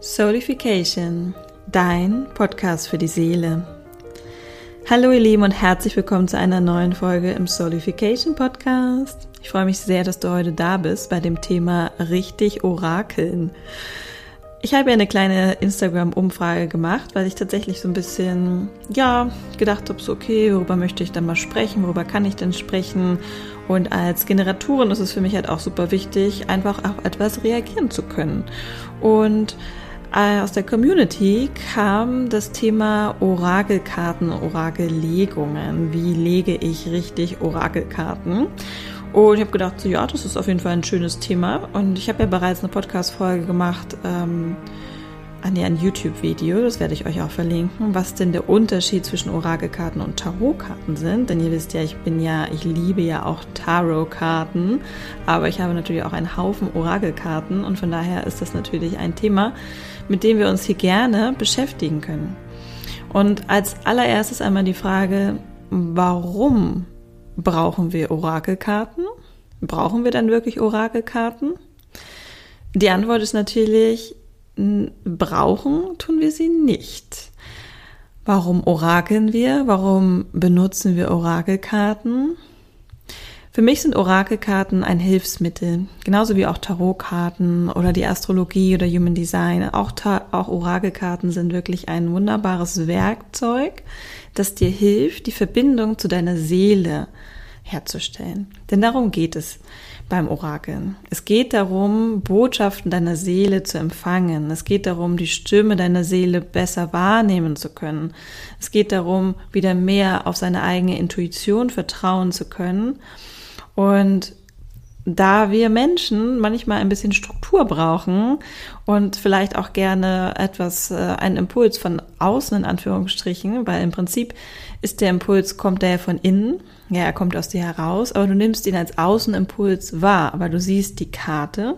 [0.00, 1.34] Soulification,
[1.66, 3.66] dein Podcast für die Seele.
[4.88, 9.26] Hallo ihr Lieben und herzlich willkommen zu einer neuen Folge im Soulification Podcast.
[9.42, 13.50] Ich freue mich sehr, dass du heute da bist bei dem Thema richtig Orakeln.
[14.62, 19.88] Ich habe ja eine kleine Instagram-Umfrage gemacht, weil ich tatsächlich so ein bisschen, ja, gedacht
[19.88, 23.18] habe, so okay, worüber möchte ich dann mal sprechen, worüber kann ich denn sprechen?
[23.66, 27.90] Und als Generatorin ist es für mich halt auch super wichtig, einfach auf etwas reagieren
[27.90, 28.44] zu können.
[29.00, 29.56] Und
[30.12, 35.92] aus der Community kam das Thema Orakelkarten, Orakellegungen.
[35.92, 38.46] Wie lege ich richtig Orakelkarten?
[39.12, 41.68] Und ich habe gedacht, so, ja, das ist auf jeden Fall ein schönes Thema.
[41.72, 44.56] Und ich habe ja bereits eine Podcast-Folge gemacht, ähm,
[45.40, 49.30] an ah, ein YouTube-Video, das werde ich euch auch verlinken, was denn der Unterschied zwischen
[49.30, 51.30] Orakelkarten und Tarotkarten sind.
[51.30, 54.80] Denn ihr wisst ja, ich bin ja, ich liebe ja auch Tarotkarten,
[55.26, 59.14] aber ich habe natürlich auch einen Haufen Orakelkarten und von daher ist das natürlich ein
[59.14, 59.52] Thema,
[60.08, 62.36] mit dem wir uns hier gerne beschäftigen können.
[63.12, 65.38] Und als allererstes einmal die Frage,
[65.70, 66.86] warum
[67.36, 69.04] brauchen wir Orakelkarten?
[69.60, 71.54] Brauchen wir dann wirklich Orakelkarten?
[72.74, 74.14] Die Antwort ist natürlich,
[74.56, 77.30] brauchen tun wir sie nicht.
[78.24, 79.62] Warum orakeln wir?
[79.66, 82.36] Warum benutzen wir Orakelkarten?
[83.50, 89.14] Für mich sind Orakelkarten ein Hilfsmittel, genauso wie auch Tarotkarten oder die Astrologie oder Human
[89.14, 89.68] Design.
[89.70, 89.92] Auch,
[90.30, 93.82] auch Orakelkarten sind wirklich ein wunderbares Werkzeug,
[94.34, 97.08] das dir hilft, die Verbindung zu deiner Seele
[97.62, 98.48] herzustellen.
[98.70, 99.58] Denn darum geht es
[100.08, 100.96] beim Orakeln.
[101.10, 104.50] Es geht darum, Botschaften deiner Seele zu empfangen.
[104.50, 108.14] Es geht darum, die Stimme deiner Seele besser wahrnehmen zu können.
[108.58, 112.98] Es geht darum, wieder mehr auf seine eigene Intuition vertrauen zu können.
[113.78, 114.32] Und
[115.04, 118.40] da wir Menschen manchmal ein bisschen Struktur brauchen
[118.86, 124.34] und vielleicht auch gerne etwas, äh, einen Impuls von außen in Anführungsstrichen, weil im Prinzip
[124.82, 126.60] ist der Impuls, kommt der von innen,
[126.90, 130.58] ja, er kommt aus dir heraus, aber du nimmst ihn als Außenimpuls wahr, aber du
[130.58, 131.76] siehst die Karte,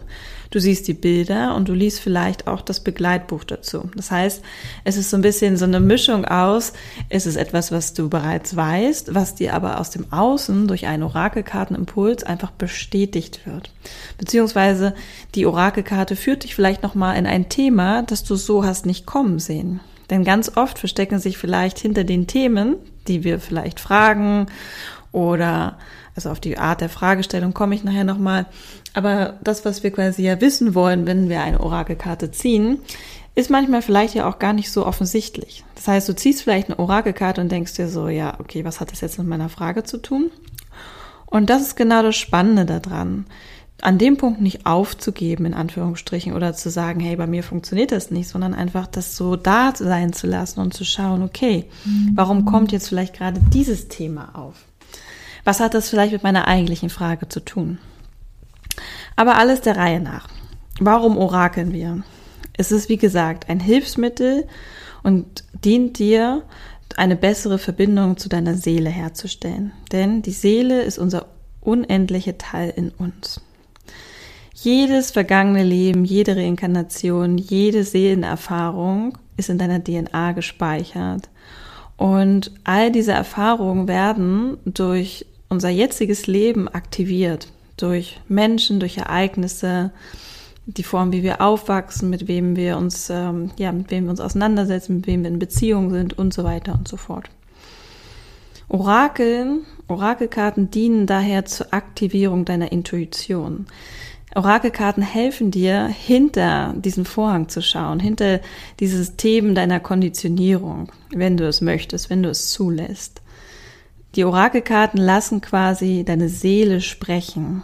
[0.50, 3.90] du siehst die Bilder und du liest vielleicht auch das Begleitbuch dazu.
[3.94, 4.42] Das heißt,
[4.84, 6.72] es ist so ein bisschen so eine Mischung aus,
[7.08, 11.04] es ist etwas, was du bereits weißt, was dir aber aus dem Außen durch einen
[11.04, 13.70] Orakelkartenimpuls einfach bestätigt wird.
[14.18, 14.94] Beziehungsweise
[15.34, 19.38] die Orakelkarte führt dich vielleicht nochmal in ein Thema, das du so hast nicht kommen
[19.38, 19.80] sehen.
[20.10, 24.46] Denn ganz oft verstecken sich vielleicht hinter den Themen, die wir vielleicht fragen
[25.12, 25.78] oder
[26.14, 28.46] also auf die Art der Fragestellung komme ich nachher nochmal.
[28.94, 32.78] Aber das, was wir quasi ja wissen wollen, wenn wir eine Orakelkarte ziehen,
[33.34, 35.64] ist manchmal vielleicht ja auch gar nicht so offensichtlich.
[35.76, 38.92] Das heißt, du ziehst vielleicht eine Orakelkarte und denkst dir so, ja, okay, was hat
[38.92, 40.30] das jetzt mit meiner Frage zu tun?
[41.26, 43.26] Und das ist genau das Spannende daran
[43.82, 48.10] an dem Punkt nicht aufzugeben, in Anführungsstrichen, oder zu sagen, hey, bei mir funktioniert das
[48.10, 51.66] nicht, sondern einfach das so da sein zu lassen und zu schauen, okay,
[52.14, 54.54] warum kommt jetzt vielleicht gerade dieses Thema auf?
[55.50, 57.78] Was hat das vielleicht mit meiner eigentlichen Frage zu tun?
[59.16, 60.28] Aber alles der Reihe nach.
[60.78, 62.04] Warum orakeln wir?
[62.56, 64.46] Es ist, wie gesagt, ein Hilfsmittel
[65.02, 66.44] und dient dir,
[66.94, 69.72] eine bessere Verbindung zu deiner Seele herzustellen.
[69.90, 71.26] Denn die Seele ist unser
[71.60, 73.40] unendlicher Teil in uns.
[74.54, 81.28] Jedes vergangene Leben, jede Reinkarnation, jede Seelenerfahrung ist in deiner DNA gespeichert.
[81.96, 87.48] Und all diese Erfahrungen werden durch unser jetziges Leben aktiviert.
[87.76, 89.90] Durch Menschen, durch Ereignisse,
[90.66, 94.20] die Form, wie wir aufwachsen, mit wem wir uns, ähm, ja, mit wem wir uns
[94.20, 97.28] auseinandersetzen, mit wem wir in Beziehung sind und so weiter und so fort.
[98.68, 103.66] Orakeln, Orakelkarten dienen daher zur Aktivierung deiner Intuition.
[104.36, 108.40] Orakelkarten helfen dir, hinter diesen Vorhang zu schauen, hinter
[108.78, 113.22] dieses Themen deiner Konditionierung, wenn du es möchtest, wenn du es zulässt.
[114.16, 117.62] Die Orakelkarten lassen quasi deine Seele sprechen.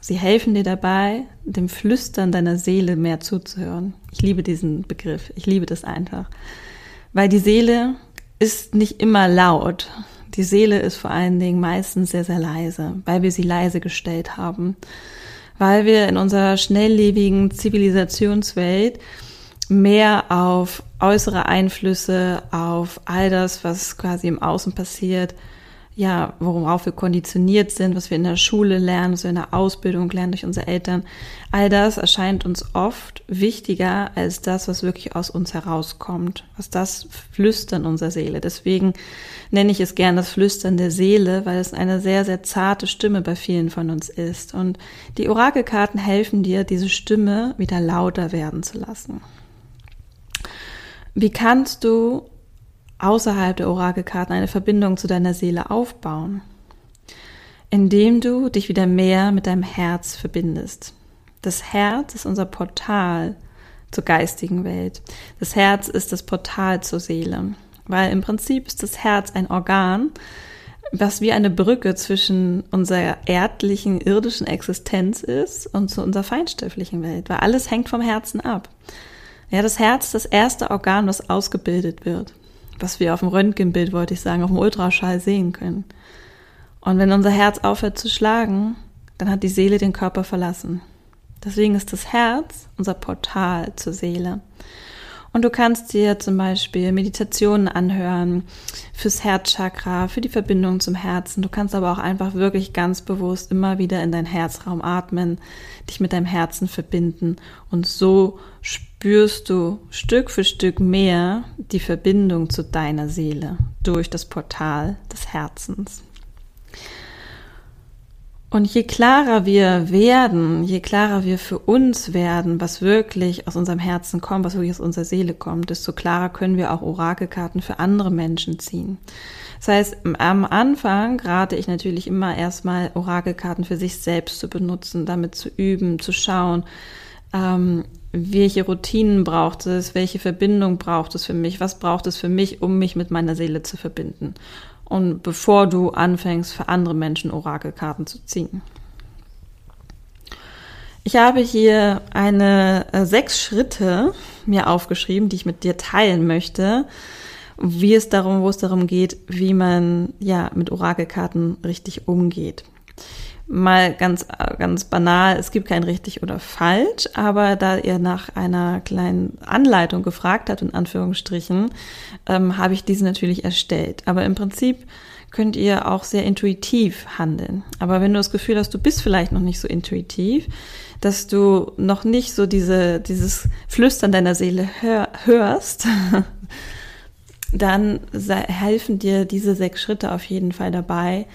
[0.00, 3.94] Sie helfen dir dabei, dem Flüstern deiner Seele mehr zuzuhören.
[4.12, 5.32] Ich liebe diesen Begriff.
[5.34, 6.30] Ich liebe das einfach.
[7.12, 7.96] Weil die Seele
[8.38, 9.90] ist nicht immer laut.
[10.34, 14.36] Die Seele ist vor allen Dingen meistens sehr, sehr leise, weil wir sie leise gestellt
[14.36, 14.76] haben
[15.58, 18.98] weil wir in unserer schnelllebigen Zivilisationswelt
[19.68, 25.34] mehr auf äußere Einflüsse, auf all das, was quasi im Außen passiert,
[25.98, 29.52] ja, worauf wir konditioniert sind, was wir in der Schule lernen, was wir in der
[29.52, 31.02] Ausbildung lernen durch unsere Eltern,
[31.50, 37.08] all das erscheint uns oft wichtiger als das, was wirklich aus uns herauskommt, was das
[37.32, 38.40] Flüstern unserer Seele.
[38.40, 38.92] Deswegen
[39.50, 43.20] nenne ich es gern das Flüstern der Seele, weil es eine sehr, sehr zarte Stimme
[43.20, 44.54] bei vielen von uns ist.
[44.54, 44.78] Und
[45.16, 49.20] die Orakelkarten helfen dir, diese Stimme wieder lauter werden zu lassen.
[51.16, 52.30] Wie kannst du
[52.98, 56.42] außerhalb der Orakelkarten eine Verbindung zu deiner Seele aufbauen?
[57.70, 60.94] Indem du dich wieder mehr mit deinem Herz verbindest.
[61.42, 63.36] Das Herz ist unser Portal
[63.90, 65.02] zur geistigen Welt.
[65.38, 67.54] Das Herz ist das Portal zur Seele,
[67.86, 70.10] weil im Prinzip ist das Herz ein Organ,
[70.92, 77.28] was wie eine Brücke zwischen unserer erdlichen, irdischen Existenz ist und zu unserer feinstofflichen Welt,
[77.28, 78.68] weil alles hängt vom Herzen ab.
[79.50, 82.34] Ja, das Herz ist das erste Organ, was ausgebildet wird,
[82.80, 85.84] was wir auf dem Röntgenbild, wollte ich sagen, auf dem Ultraschall sehen können.
[86.80, 88.76] Und wenn unser Herz aufhört zu schlagen,
[89.18, 90.80] dann hat die Seele den Körper verlassen.
[91.44, 94.40] Deswegen ist das Herz unser Portal zur Seele.
[95.32, 98.44] Und du kannst dir zum Beispiel Meditationen anhören
[98.94, 101.42] fürs Herzchakra, für die Verbindung zum Herzen.
[101.42, 105.38] Du kannst aber auch einfach wirklich ganz bewusst immer wieder in deinen Herzraum atmen,
[105.88, 107.36] dich mit deinem Herzen verbinden.
[107.70, 108.38] Und so
[108.98, 115.32] spürst du Stück für Stück mehr die Verbindung zu deiner Seele durch das Portal des
[115.32, 116.02] Herzens.
[118.50, 123.78] Und je klarer wir werden, je klarer wir für uns werden, was wirklich aus unserem
[123.78, 127.78] Herzen kommt, was wirklich aus unserer Seele kommt, desto klarer können wir auch Orakelkarten für
[127.78, 128.98] andere Menschen ziehen.
[129.58, 135.06] Das heißt, am Anfang rate ich natürlich immer erstmal Orakelkarten für sich selbst zu benutzen,
[135.06, 136.64] damit zu üben, zu schauen,
[137.32, 137.84] ähm,
[138.32, 142.62] welche Routinen braucht es, welche Verbindung braucht es für mich, was braucht es für mich,
[142.62, 144.34] um mich mit meiner Seele zu verbinden.
[144.84, 148.62] Und bevor du anfängst, für andere Menschen Orakelkarten zu ziehen.
[151.04, 154.12] Ich habe hier eine äh, sechs Schritte
[154.46, 156.84] mir aufgeschrieben, die ich mit dir teilen möchte,
[157.56, 162.64] wie es darum, wo es darum geht, wie man ja mit Orakelkarten richtig umgeht
[163.48, 164.26] mal ganz,
[164.58, 170.02] ganz banal, es gibt kein richtig oder falsch, aber da ihr nach einer kleinen Anleitung
[170.02, 171.70] gefragt habt, in Anführungsstrichen,
[172.26, 174.02] ähm, habe ich diese natürlich erstellt.
[174.04, 174.86] Aber im Prinzip
[175.30, 177.62] könnt ihr auch sehr intuitiv handeln.
[177.78, 180.46] Aber wenn du das Gefühl hast, du bist vielleicht noch nicht so intuitiv,
[181.00, 185.86] dass du noch nicht so diese, dieses Flüstern deiner Seele hör, hörst,
[187.52, 191.26] dann helfen dir diese sechs Schritte auf jeden Fall dabei,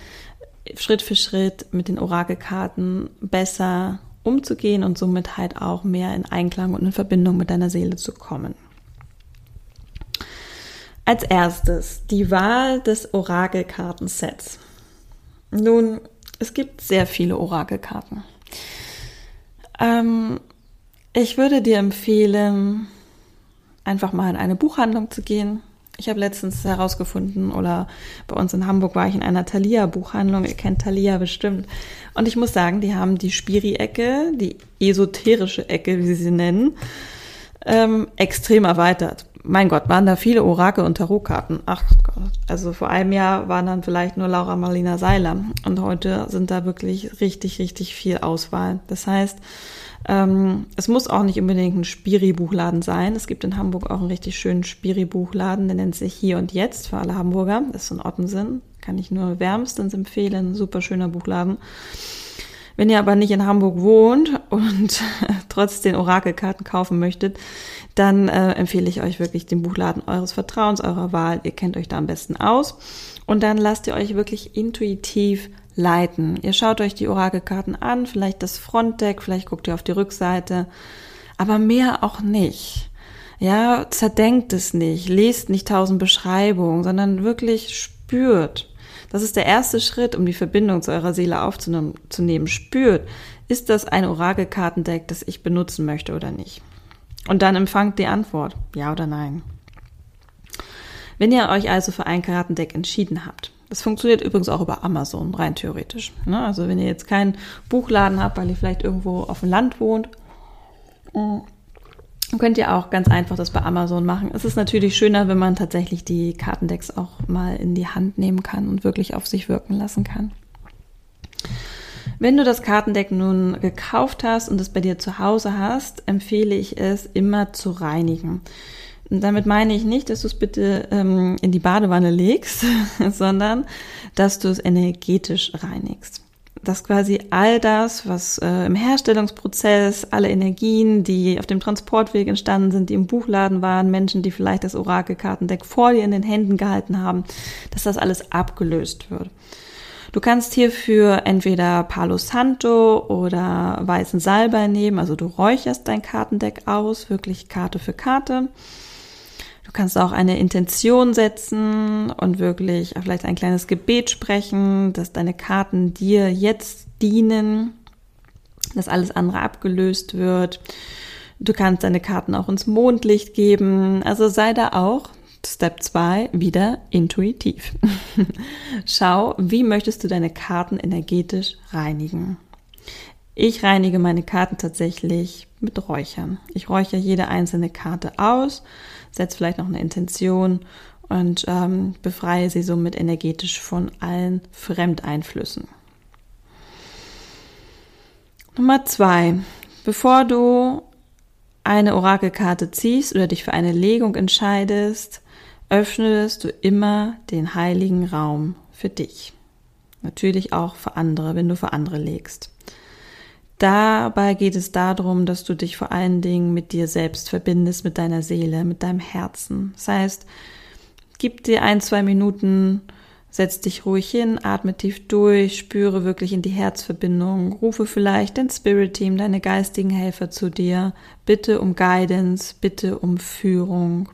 [0.77, 6.74] Schritt für Schritt mit den Orakelkarten besser umzugehen und somit halt auch mehr in Einklang
[6.74, 8.56] und in Verbindung mit deiner Seele zu kommen.
[11.06, 14.60] Als erstes die Wahl des Orakelkartensets.
[15.51, 16.00] Nun,
[16.39, 18.24] es gibt sehr viele Orakelkarten.
[19.80, 20.39] Ähm,
[21.12, 22.88] ich würde dir empfehlen,
[23.83, 25.62] einfach mal in eine Buchhandlung zu gehen,
[26.03, 27.88] ich habe letztens herausgefunden, oder
[28.27, 31.65] bei uns in Hamburg war ich in einer Thalia-Buchhandlung, ihr kennt Thalia bestimmt.
[32.13, 36.73] Und ich muss sagen, die haben die Spiri-Ecke, die esoterische Ecke, wie sie sie nennen,
[37.65, 39.25] ähm, extrem erweitert.
[39.45, 41.60] Mein Gott, waren da viele Orakel und Tarotkarten.
[41.66, 45.38] Ach Gott, also vor einem Jahr waren dann vielleicht nur Laura Marlina Seiler.
[45.66, 48.80] Und heute sind da wirklich richtig, richtig viel Auswahl.
[48.88, 49.38] Das heißt,
[50.07, 53.18] ähm, es muss auch nicht unbedingt ein Spiri-Buchladen sein.
[53.18, 56.88] Es gibt in Hamburg auch einen richtig schönen Spiri-Buchladen, der nennt sich Hier und Jetzt
[56.88, 57.63] für alle Hamburger.
[57.74, 58.62] Das ist in Ottensen.
[58.80, 60.56] Kann ich nur wärmstens empfehlen.
[60.56, 61.57] Super schöner Buchladen.
[62.75, 65.02] Wenn ihr aber nicht in Hamburg wohnt und
[65.50, 67.38] trotzdem Orakelkarten kaufen möchtet,
[67.95, 71.42] dann äh, empfehle ich euch wirklich den Buchladen eures Vertrauens, eurer Wahl.
[71.44, 72.78] Ihr kennt euch da am besten aus.
[73.26, 76.40] Und dann lasst ihr euch wirklich intuitiv leiten.
[76.42, 80.68] Ihr schaut euch die Orakelkarten an, vielleicht das Frontdeck, vielleicht guckt ihr auf die Rückseite,
[81.38, 82.90] aber mehr auch nicht.
[83.40, 88.69] Ja, zerdenkt es nicht, lest nicht tausend Beschreibungen, sondern wirklich spürt.
[89.12, 92.47] Das ist der erste Schritt, um die Verbindung zu eurer Seele aufzunehmen.
[92.47, 93.07] Spürt,
[93.47, 96.62] ist das ein Orakelkartendeck, das ich benutzen möchte oder nicht?
[97.27, 99.44] Und dann empfangt die Antwort, ja oder nein.
[101.18, 105.33] Wenn ihr euch also für ein Kartendeck entschieden habt, das funktioniert übrigens auch über Amazon,
[105.33, 106.11] rein theoretisch.
[106.25, 106.45] Ne?
[106.45, 107.37] Also wenn ihr jetzt keinen
[107.69, 110.09] Buchladen habt, weil ihr vielleicht irgendwo auf dem Land wohnt,
[111.13, 114.31] dann könnt ihr auch ganz einfach das bei Amazon machen.
[114.33, 118.44] Es ist natürlich schöner, wenn man tatsächlich die Kartendecks auch mal in die Hand nehmen
[118.44, 120.33] kann und wirklich auf sich wirken lassen kann.
[122.19, 126.55] Wenn du das Kartendeck nun gekauft hast und es bei dir zu Hause hast, empfehle
[126.55, 128.41] ich es immer zu reinigen.
[129.09, 132.65] Und damit meine ich nicht, dass du es bitte ähm, in die Badewanne legst,
[133.11, 133.65] sondern
[134.15, 136.21] dass du es energetisch reinigst.
[136.63, 142.71] Dass quasi all das, was äh, im Herstellungsprozess, alle Energien, die auf dem Transportweg entstanden
[142.71, 146.55] sind, die im Buchladen waren, Menschen, die vielleicht das Orakelkartendeck vor dir in den Händen
[146.55, 147.25] gehalten haben,
[147.71, 149.29] dass das alles abgelöst wird.
[150.13, 156.61] Du kannst hierfür entweder Palo Santo oder weißen Salbei nehmen, also du räucherst dein Kartendeck
[156.67, 158.49] aus, wirklich Karte für Karte.
[159.65, 165.33] Du kannst auch eine Intention setzen und wirklich vielleicht ein kleines Gebet sprechen, dass deine
[165.33, 167.73] Karten dir jetzt dienen,
[168.75, 170.59] dass alles andere abgelöst wird.
[171.39, 174.03] Du kannst deine Karten auch ins Mondlicht geben.
[174.03, 175.09] Also sei da auch
[175.45, 177.73] Step 2 wieder intuitiv.
[178.85, 182.38] Schau, wie möchtest du deine Karten energetisch reinigen?
[183.35, 186.40] Ich reinige meine Karten tatsächlich mit Räuchern.
[186.54, 188.64] Ich räuchere jede einzelne Karte aus,
[189.12, 190.62] setze vielleicht noch eine Intention
[191.09, 195.68] und ähm, befreie sie somit energetisch von allen Fremdeinflüssen.
[198.56, 199.40] Nummer zwei.
[199.83, 200.83] Bevor du
[201.63, 205.21] eine Orakelkarte ziehst oder dich für eine Legung entscheidest,
[205.69, 209.33] öffnest du immer den heiligen Raum für dich.
[210.01, 212.51] Natürlich auch für andere, wenn du für andere legst.
[213.59, 217.97] Dabei geht es darum, dass du dich vor allen Dingen mit dir selbst verbindest, mit
[217.97, 219.71] deiner Seele, mit deinem Herzen.
[219.75, 220.25] Das heißt,
[221.17, 222.81] gib dir ein, zwei Minuten,
[223.33, 228.52] setz dich ruhig hin, atme tief durch, spüre wirklich in die Herzverbindung, rufe vielleicht dein
[228.52, 230.94] Spirit Team, deine geistigen Helfer zu dir,
[231.25, 234.07] bitte um Guidance, bitte um Führung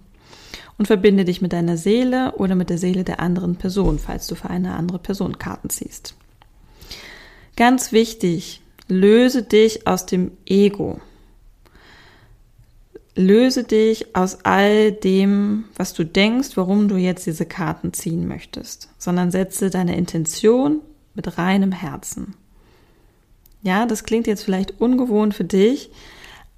[0.77, 4.35] und verbinde dich mit deiner Seele oder mit der Seele der anderen Person, falls du
[4.35, 6.15] für eine andere Person Karten ziehst.
[7.57, 11.01] Ganz wichtig, löse dich aus dem Ego.
[13.19, 18.87] Löse dich aus all dem, was du denkst, warum du jetzt diese Karten ziehen möchtest,
[18.97, 20.79] sondern setze deine Intention
[21.15, 22.35] mit reinem Herzen.
[23.61, 25.91] Ja, das klingt jetzt vielleicht ungewohnt für dich,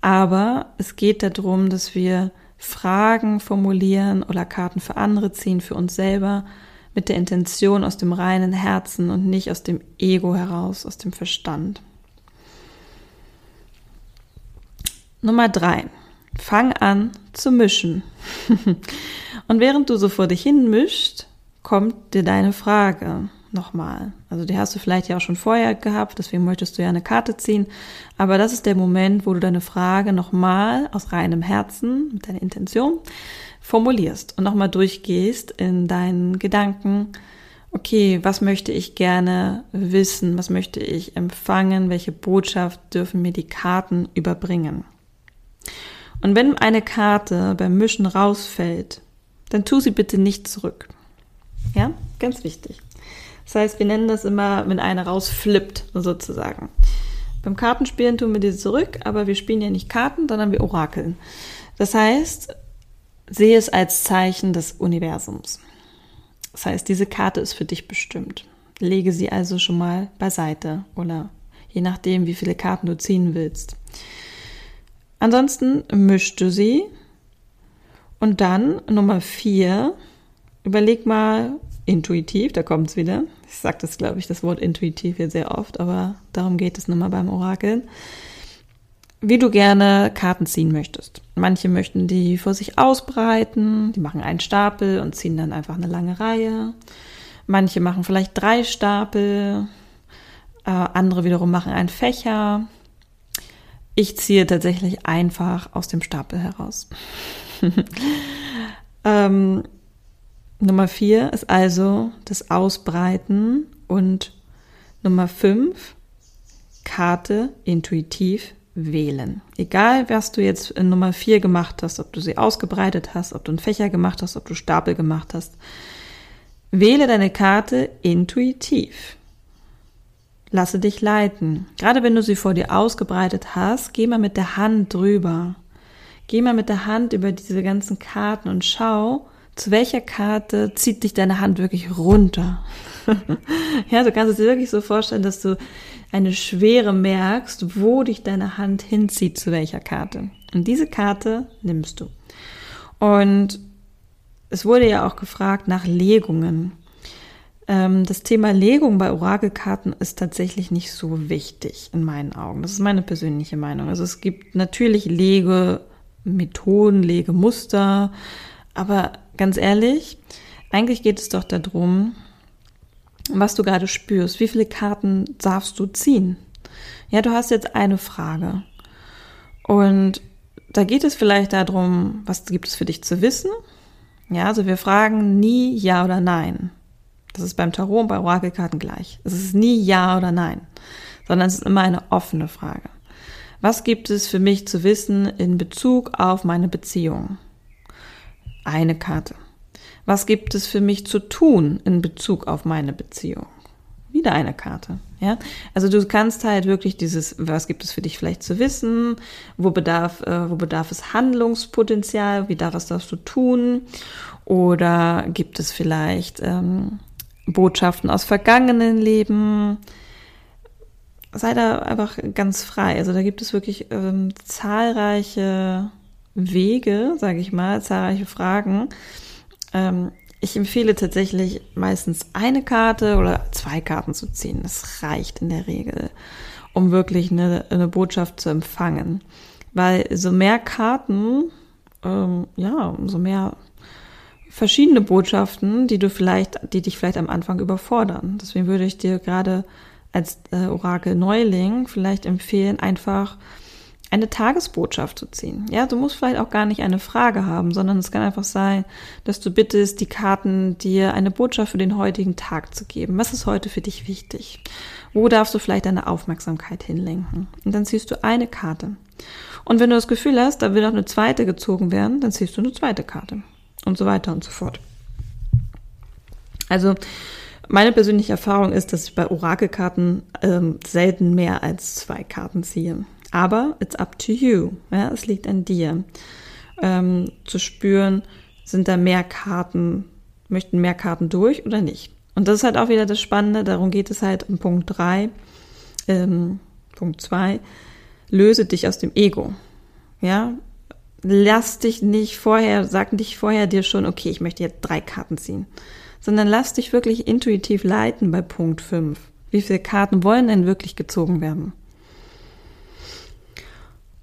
[0.01, 5.95] aber es geht darum, dass wir Fragen formulieren oder Karten für andere ziehen, für uns
[5.95, 6.45] selber,
[6.93, 11.11] mit der Intention aus dem reinen Herzen und nicht aus dem Ego heraus, aus dem
[11.11, 11.81] Verstand.
[15.23, 15.87] Nummer drei.
[16.41, 18.01] Fang an zu mischen.
[19.47, 21.27] und während du so vor dich hin mischt,
[21.61, 24.11] kommt dir deine Frage nochmal.
[24.27, 27.03] Also die hast du vielleicht ja auch schon vorher gehabt, deswegen möchtest du ja eine
[27.03, 27.67] Karte ziehen.
[28.17, 32.41] Aber das ist der Moment, wo du deine Frage nochmal aus reinem Herzen, mit deiner
[32.41, 32.99] Intention,
[33.61, 37.09] formulierst und nochmal durchgehst in deinen Gedanken.
[37.69, 40.39] Okay, was möchte ich gerne wissen?
[40.39, 41.91] Was möchte ich empfangen?
[41.91, 44.85] Welche Botschaft dürfen mir die Karten überbringen?
[46.21, 49.01] Und wenn eine Karte beim Mischen rausfällt,
[49.49, 50.87] dann tu sie bitte nicht zurück.
[51.75, 52.79] Ja, ganz wichtig.
[53.45, 56.69] Das heißt, wir nennen das immer, wenn einer rausflippt, sozusagen.
[57.43, 61.17] Beim Kartenspielen tun wir die zurück, aber wir spielen ja nicht Karten, sondern wir orakeln.
[61.77, 62.55] Das heißt,
[63.29, 65.59] sehe es als Zeichen des Universums.
[66.51, 68.45] Das heißt, diese Karte ist für dich bestimmt.
[68.79, 71.29] Lege sie also schon mal beiseite oder
[71.69, 73.75] je nachdem, wie viele Karten du ziehen willst.
[75.21, 76.83] Ansonsten mischst du sie
[78.19, 79.93] und dann Nummer vier,
[80.63, 81.51] überleg mal,
[81.85, 83.25] intuitiv, da kommt es wieder.
[83.47, 86.87] Ich sage das, glaube ich, das Wort intuitiv hier sehr oft, aber darum geht es
[86.87, 87.83] nochmal beim Orakeln.
[89.21, 91.21] Wie du gerne Karten ziehen möchtest.
[91.35, 95.85] Manche möchten die vor sich ausbreiten, die machen einen Stapel und ziehen dann einfach eine
[95.85, 96.73] lange Reihe.
[97.45, 99.67] Manche machen vielleicht drei Stapel,
[100.65, 102.65] äh, andere wiederum machen einen Fächer.
[103.95, 106.87] Ich ziehe tatsächlich einfach aus dem Stapel heraus.
[109.03, 109.63] ähm,
[110.59, 114.33] Nummer vier ist also das Ausbreiten und
[115.03, 115.95] Nummer fünf,
[116.83, 119.41] Karte intuitiv wählen.
[119.57, 123.43] Egal, was du jetzt in Nummer vier gemacht hast, ob du sie ausgebreitet hast, ob
[123.43, 125.55] du einen Fächer gemacht hast, ob du Stapel gemacht hast,
[126.71, 129.17] wähle deine Karte intuitiv.
[130.51, 131.65] Lasse dich leiten.
[131.79, 135.55] Gerade wenn du sie vor dir ausgebreitet hast, geh mal mit der Hand drüber.
[136.27, 141.03] Geh mal mit der Hand über diese ganzen Karten und schau, zu welcher Karte zieht
[141.03, 142.63] dich deine Hand wirklich runter?
[143.89, 145.57] ja, du kannst es dir wirklich so vorstellen, dass du
[146.11, 150.29] eine Schwere merkst, wo dich deine Hand hinzieht, zu welcher Karte.
[150.53, 152.09] Und diese Karte nimmst du.
[152.99, 153.59] Und
[154.49, 156.73] es wurde ja auch gefragt nach Legungen.
[157.67, 162.61] Ähm, das Thema Legung bei Orakelkarten ist tatsächlich nicht so wichtig in meinen Augen.
[162.61, 163.89] Das ist meine persönliche Meinung.
[163.89, 168.11] Also es gibt natürlich Legemethoden, Legemuster,
[168.73, 170.17] aber ganz ehrlich,
[170.71, 172.15] eigentlich geht es doch darum,
[173.33, 174.39] was du gerade spürst.
[174.39, 176.37] Wie viele Karten darfst du ziehen?
[177.09, 178.63] Ja, du hast jetzt eine Frage.
[179.63, 180.21] Und
[180.69, 183.51] da geht es vielleicht darum, was gibt es für dich zu wissen?
[184.29, 186.71] Ja, also wir fragen nie Ja oder Nein.
[187.33, 189.19] Das ist beim Tarot und bei Orakelkarten gleich.
[189.23, 190.61] Es ist nie Ja oder Nein,
[191.27, 192.89] sondern es ist immer eine offene Frage.
[193.61, 197.37] Was gibt es für mich zu wissen in Bezug auf meine Beziehung?
[198.65, 199.35] Eine Karte.
[200.05, 203.45] Was gibt es für mich zu tun in Bezug auf meine Beziehung?
[204.11, 204.99] Wieder eine Karte.
[205.19, 205.37] Ja,
[205.75, 209.15] also du kannst halt wirklich dieses, was gibt es für dich vielleicht zu wissen,
[209.55, 213.83] wo bedarf, äh, wo bedarf es Handlungspotenzial, wie darf es darfst du tun,
[214.45, 216.99] oder gibt es vielleicht ähm,
[217.45, 219.77] Botschaften aus vergangenen Leben?
[221.33, 222.97] Sei da einfach ganz frei.
[222.97, 225.91] Also da gibt es wirklich ähm, zahlreiche
[226.35, 228.89] Wege, sage ich mal, zahlreiche Fragen.
[229.73, 234.59] Ähm, ich empfehle tatsächlich meistens eine Karte oder zwei Karten zu ziehen.
[234.63, 236.09] Das reicht in der Regel,
[236.73, 239.23] um wirklich eine, eine Botschaft zu empfangen.
[239.73, 241.51] Weil so mehr Karten,
[242.03, 243.55] ähm, ja, so mehr
[244.51, 248.37] verschiedene Botschaften, die du vielleicht, die dich vielleicht am Anfang überfordern.
[248.39, 249.63] Deswegen würde ich dir gerade
[250.11, 253.37] als äh, Orakel Neuling vielleicht empfehlen, einfach
[254.11, 255.67] eine Tagesbotschaft zu ziehen.
[255.71, 258.83] Ja, du musst vielleicht auch gar nicht eine Frage haben, sondern es kann einfach sein,
[259.23, 263.17] dass du bittest, die Karten dir eine Botschaft für den heutigen Tag zu geben.
[263.17, 264.59] Was ist heute für dich wichtig?
[265.13, 267.47] Wo darfst du vielleicht deine Aufmerksamkeit hinlenken?
[267.63, 268.97] Und dann ziehst du eine Karte.
[269.63, 272.57] Und wenn du das Gefühl hast, da will noch eine zweite gezogen werden, dann ziehst
[272.57, 273.43] du eine zweite Karte.
[273.85, 274.79] Und so weiter und so fort.
[276.69, 276.95] Also,
[277.67, 283.05] meine persönliche Erfahrung ist, dass ich bei Orakelkarten ähm, selten mehr als zwei Karten ziehe.
[283.31, 284.71] Aber it's up to you.
[284.91, 286.03] Ja, es liegt an dir.
[286.81, 288.23] Ähm, zu spüren,
[288.65, 290.05] sind da mehr Karten,
[290.49, 292.11] möchten mehr Karten durch oder nicht.
[292.35, 295.29] Und das ist halt auch wieder das Spannende, darum geht es halt im Punkt 3,
[296.07, 296.59] ähm,
[296.95, 297.59] Punkt 2,
[298.29, 299.53] löse dich aus dem Ego.
[300.21, 300.53] Ja,
[301.23, 305.37] lass dich nicht vorher, sag dich vorher dir schon, okay, ich möchte jetzt drei Karten
[305.37, 305.65] ziehen,
[306.19, 309.19] sondern lass dich wirklich intuitiv leiten bei Punkt 5.
[309.49, 311.73] Wie viele Karten wollen denn wirklich gezogen werden?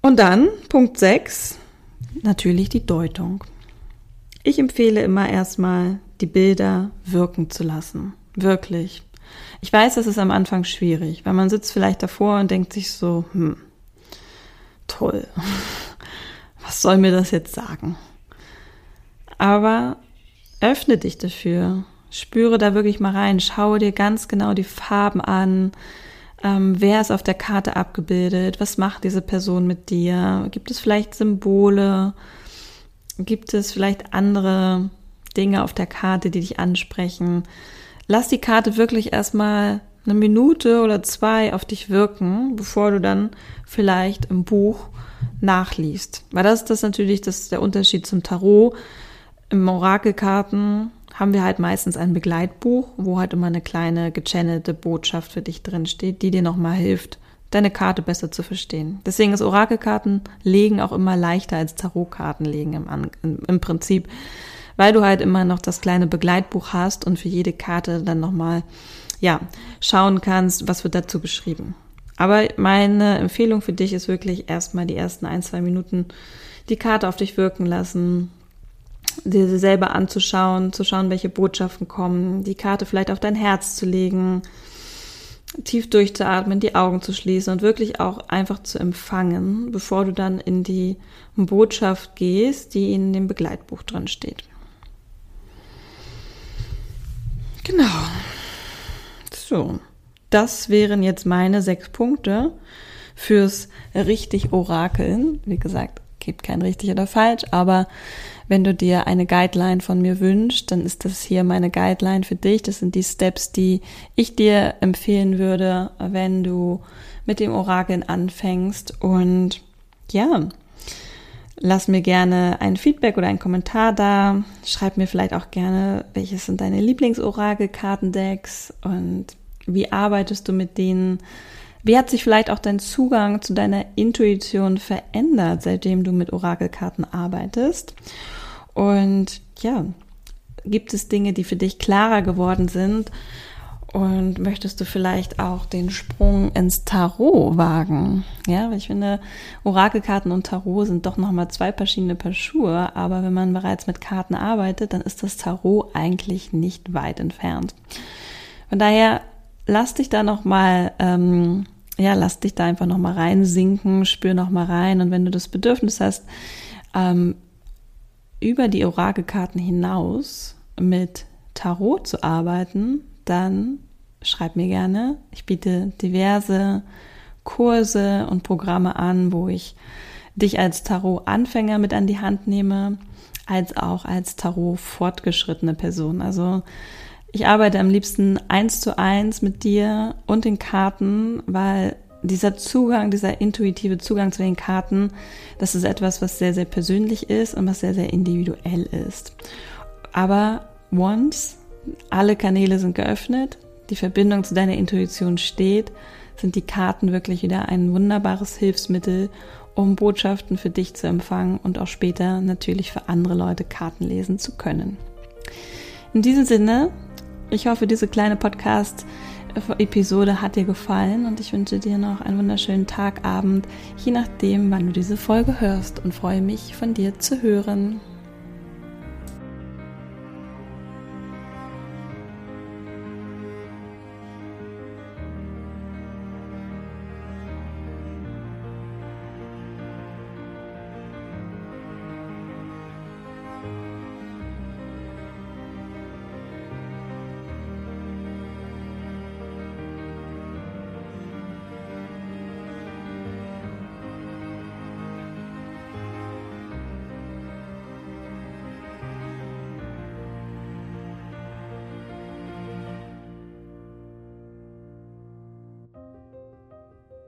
[0.01, 1.57] Und dann Punkt 6,
[2.21, 3.43] natürlich die Deutung.
[4.43, 8.13] Ich empfehle immer erstmal, die Bilder wirken zu lassen.
[8.35, 9.03] Wirklich.
[9.61, 12.91] Ich weiß, das ist am Anfang schwierig, weil man sitzt vielleicht davor und denkt sich
[12.91, 13.57] so, hm,
[14.87, 15.27] toll.
[16.69, 17.97] Was soll mir das jetzt sagen?
[19.39, 19.97] Aber
[20.61, 21.83] öffne dich dafür.
[22.11, 23.39] Spüre da wirklich mal rein.
[23.39, 25.71] Schaue dir ganz genau die Farben an.
[26.43, 28.59] Ähm, wer ist auf der Karte abgebildet?
[28.59, 30.47] Was macht diese Person mit dir?
[30.51, 32.13] Gibt es vielleicht Symbole?
[33.17, 34.91] Gibt es vielleicht andere
[35.35, 37.45] Dinge auf der Karte, die dich ansprechen?
[38.05, 43.29] Lass die Karte wirklich erstmal eine Minute oder zwei auf dich wirken, bevor du dann
[43.65, 44.87] vielleicht im Buch
[45.41, 46.23] nachliest.
[46.31, 48.75] Weil das ist das natürlich das ist der Unterschied zum Tarot.
[49.49, 55.33] Im Orakelkarten haben wir halt meistens ein Begleitbuch, wo halt immer eine kleine gechannelte Botschaft
[55.33, 57.19] für dich drin steht, die dir nochmal hilft,
[57.51, 58.99] deine Karte besser zu verstehen.
[59.05, 62.87] Deswegen ist Orakelkarten legen auch immer leichter als Tarotkarten legen im,
[63.21, 64.07] im, im Prinzip,
[64.77, 68.63] weil du halt immer noch das kleine Begleitbuch hast und für jede Karte dann nochmal,
[69.19, 69.39] ja,
[69.79, 71.75] schauen kannst, was wird dazu beschrieben.
[72.17, 76.05] Aber meine Empfehlung für dich ist wirklich erstmal die ersten ein, zwei Minuten
[76.67, 78.31] die Karte auf dich wirken lassen,
[79.23, 83.75] dir sie selber anzuschauen, zu schauen, welche Botschaften kommen, die Karte vielleicht auf dein Herz
[83.75, 84.41] zu legen,
[85.63, 90.39] tief durchzuatmen, die Augen zu schließen und wirklich auch einfach zu empfangen, bevor du dann
[90.39, 90.97] in die
[91.35, 94.43] Botschaft gehst, die in dem Begleitbuch drin steht.
[97.63, 97.85] Genau.
[99.49, 99.79] So,
[100.29, 102.51] das wären jetzt meine sechs Punkte
[103.15, 105.39] fürs richtig Orakeln.
[105.43, 107.87] Wie gesagt, gibt kein richtig oder falsch, aber
[108.47, 112.35] wenn du dir eine Guideline von mir wünschst, dann ist das hier meine Guideline für
[112.35, 112.61] dich.
[112.61, 113.81] Das sind die Steps, die
[114.13, 116.81] ich dir empfehlen würde, wenn du
[117.25, 119.01] mit dem Orakeln anfängst.
[119.01, 119.63] Und
[120.11, 120.47] ja,
[121.57, 124.43] lass mir gerne ein Feedback oder einen Kommentar da.
[124.63, 129.38] Schreib mir vielleicht auch gerne, welches sind deine Lieblings-Orakel-Kartendecks und
[129.73, 131.19] wie arbeitest du mit denen?
[131.83, 137.05] Wie hat sich vielleicht auch dein Zugang zu deiner Intuition verändert, seitdem du mit Orakelkarten
[137.05, 137.95] arbeitest?
[138.73, 139.85] Und ja,
[140.65, 143.11] gibt es Dinge, die für dich klarer geworden sind?
[143.91, 148.23] Und möchtest du vielleicht auch den Sprung ins Tarot wagen?
[148.45, 149.19] Ja, weil ich finde,
[149.63, 152.95] Orakelkarten und Tarot sind doch nochmal zwei verschiedene Paar Schuhe.
[152.95, 157.73] Aber wenn man bereits mit Karten arbeitet, dann ist das Tarot eigentlich nicht weit entfernt.
[158.69, 159.21] Von daher
[159.69, 161.65] lass dich da nochmal, ähm,
[161.97, 165.01] ja, lass dich da einfach nochmal reinsinken, spür nochmal rein.
[165.01, 166.25] Und wenn du das Bedürfnis hast,
[166.95, 167.35] ähm,
[168.39, 173.79] über die Orakelkarten hinaus mit Tarot zu arbeiten, dann
[174.21, 175.17] schreib mir gerne.
[175.31, 176.83] Ich biete diverse
[177.43, 179.75] Kurse und Programme an, wo ich
[180.35, 182.97] dich als Tarot-Anfänger mit an die Hand nehme,
[183.45, 186.21] als auch als Tarot-fortgeschrittene Person.
[186.21, 186.63] Also
[187.31, 193.11] ich arbeite am liebsten eins zu eins mit dir und den Karten, weil dieser Zugang,
[193.11, 195.11] dieser intuitive Zugang zu den Karten,
[195.57, 199.35] das ist etwas, was sehr, sehr persönlich ist und was sehr, sehr individuell ist.
[200.11, 201.57] Aber once
[202.09, 203.57] alle Kanäle sind geöffnet,
[203.89, 205.91] die Verbindung zu deiner Intuition steht,
[206.35, 209.29] sind die Karten wirklich wieder ein wunderbares Hilfsmittel,
[209.75, 214.39] um Botschaften für dich zu empfangen und auch später natürlich für andere Leute Karten lesen
[214.39, 214.97] zu können.
[216.13, 216.91] In diesem Sinne,
[217.49, 222.87] ich hoffe, diese kleine Podcast-Episode hat dir gefallen und ich wünsche dir noch einen wunderschönen
[222.87, 227.41] Tag, Abend, je nachdem, wann du diese Folge hörst und freue mich, von dir zu
[227.41, 228.01] hören.